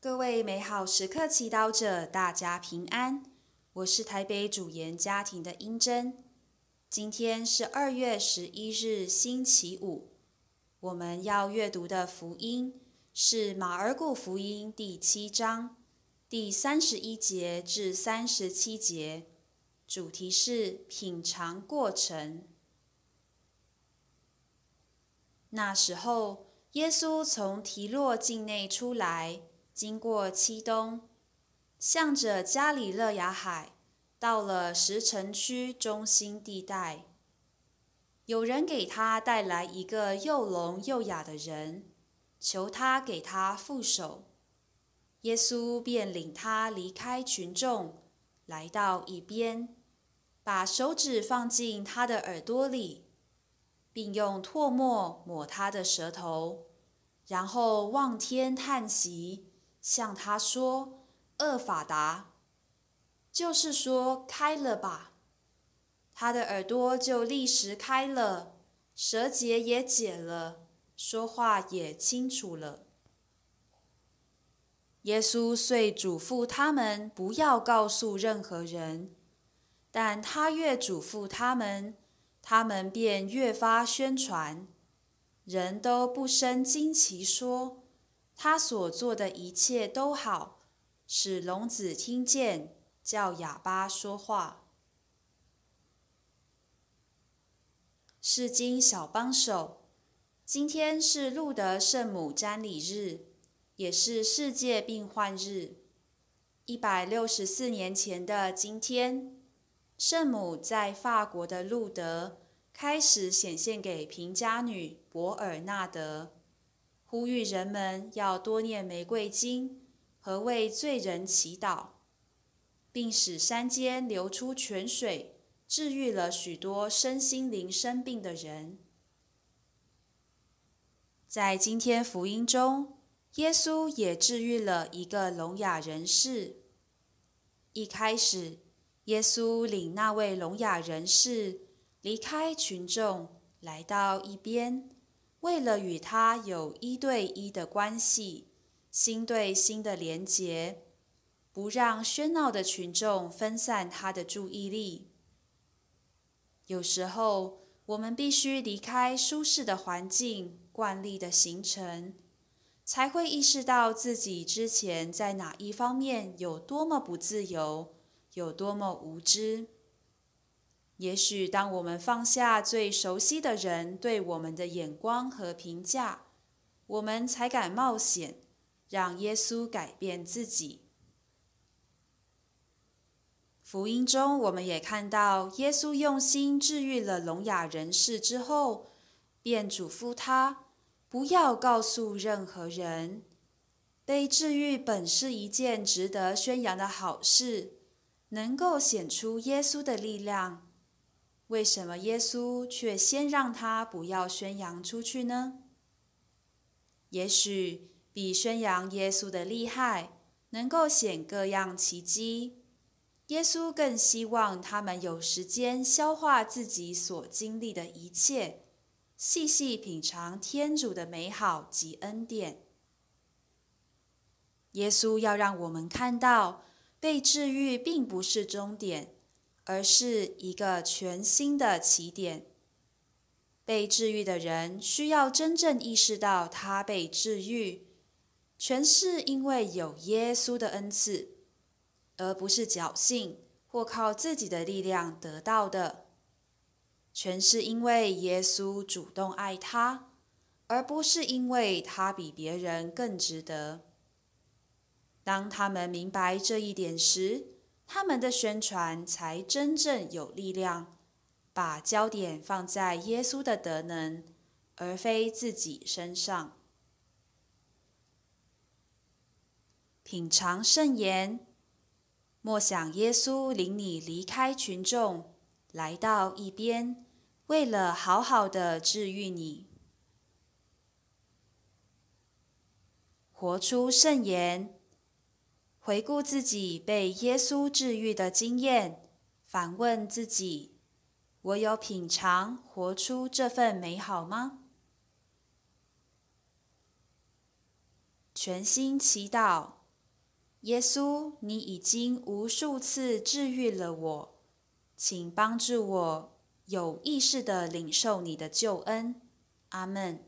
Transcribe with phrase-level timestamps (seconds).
[0.00, 3.24] 各位美好时刻祈祷者，大家平安。
[3.72, 6.22] 我是台北主研家庭的英珍。
[6.88, 10.12] 今天是二月十一日，星期五。
[10.78, 12.80] 我们要阅读的福音
[13.12, 15.76] 是马尔谷福音第七章
[16.28, 19.26] 第三十一节至三十七节，
[19.88, 22.44] 主题是品尝过程。
[25.50, 29.40] 那时候，耶稣从提洛境内出来。
[29.78, 31.02] 经过七东，
[31.78, 33.76] 向着加里勒亚海，
[34.18, 37.04] 到了石城区中心地带。
[38.26, 41.92] 有人给他带来一个又聋又哑的人，
[42.40, 44.24] 求他给他覆手。
[45.20, 48.02] 耶稣便领他离开群众，
[48.46, 49.76] 来到一边，
[50.42, 53.06] 把手指放进他的耳朵里，
[53.92, 56.66] 并用唾沫抹他的舌头，
[57.28, 59.44] 然后望天叹息。
[59.80, 61.06] 向他说
[61.38, 62.32] ：“厄法达，
[63.32, 65.12] 就是说开了吧。”
[66.12, 68.56] 他的耳朵就立时开了，
[68.94, 72.84] 舌结也解了，说话也清楚了。
[75.02, 79.14] 耶稣遂嘱咐他们不要告诉任何人，
[79.92, 81.96] 但他越嘱咐他们，
[82.42, 84.66] 他们便越发宣传，
[85.44, 87.77] 人都不生惊奇说。
[88.40, 90.60] 他所做的一切都好，
[91.08, 92.72] 使聋子听见，
[93.02, 94.64] 叫哑巴说话。
[98.22, 99.82] 是经小帮手，
[100.44, 103.26] 今天是路德圣母瞻礼日，
[103.74, 105.74] 也是世界病患日。
[106.66, 109.36] 一百六十四年前的今天，
[109.96, 112.38] 圣母在法国的路德
[112.72, 116.37] 开始显现给平家女博尔纳德。
[117.10, 119.80] 呼吁人们要多念玫瑰经
[120.20, 121.86] 和为罪人祈祷，
[122.92, 128.78] 并使山间流出泉水，治愈了许多身心灵生病的人。
[131.26, 132.98] 在今天福音中，
[133.36, 136.56] 耶稣也治愈了一个聋哑人士。
[137.72, 138.58] 一开始，
[139.04, 141.62] 耶稣领那位聋哑人士
[142.02, 144.90] 离开群众，来到一边。
[145.40, 148.48] 为了与他有一对一的关系，
[148.90, 150.82] 心对心的连结，
[151.52, 155.08] 不让喧闹的群众分散他的注意力。
[156.66, 162.14] 有时候，我们必须离开舒适的环境、惯例的行程，
[162.84, 167.94] 才会意识到自己之前在哪一方面有多么不自由，
[168.34, 169.68] 有多么无知。
[170.98, 176.26] 也许，当我们放下最熟悉的人对我们的眼光和评价，
[176.88, 178.40] 我们才敢冒险，
[178.88, 180.82] 让耶稣改变自己。
[183.62, 188.90] 福音中，我们也看到，耶稣用心治愈了聋哑人士之后，
[189.40, 190.64] 便嘱咐他
[191.08, 193.22] 不要告诉任何人。
[194.04, 197.74] 被治愈本是一件值得宣扬的好事，
[198.30, 200.67] 能够显出耶稣的力量。
[201.48, 205.62] 为什么耶稣却先让他不要宣扬出去呢？
[207.10, 210.10] 也许比宣扬耶稣的厉害，
[210.50, 212.62] 能够显各样奇迹。
[213.28, 218.64] 耶稣更希望他们有时间消化自己所经历的一切，
[219.16, 222.62] 细细品尝天主的美好及恩典。
[224.72, 226.64] 耶稣要让我们看到，
[227.00, 229.17] 被治愈并不是终点。
[229.68, 232.46] 而是一个全新的起点。
[233.66, 237.86] 被治愈的人需要真正意识到，他被治愈，
[238.56, 241.36] 全是因为有耶稣的恩赐，
[242.16, 246.06] 而不是侥幸或靠自己的力量得到的。
[247.12, 250.12] 全是因为耶稣主动爱他，
[250.66, 253.84] 而不是因为他比别人更值得。
[255.22, 257.57] 当他们明白这一点时，
[257.90, 260.98] 他们的宣传才真正有力量，
[261.54, 264.22] 把焦点放在耶稣的德能，
[264.76, 266.54] 而非自己身上。
[270.02, 271.46] 品尝圣言，
[272.42, 275.34] 莫想耶稣领你离开群众，
[275.72, 277.06] 来到一边，
[277.46, 279.66] 为了好好的治愈你。
[283.32, 284.77] 活出圣言。
[285.88, 289.08] 回顾自己被耶稣治愈的经验，
[289.46, 290.76] 反问自己：
[291.40, 294.64] 我有品尝、活出这份美好吗？
[298.34, 299.70] 全心祈祷，
[300.60, 304.38] 耶稣，你已经无数次治愈了我，
[304.94, 309.22] 请帮助我有意识的领受你的救恩。
[309.70, 310.27] 阿门。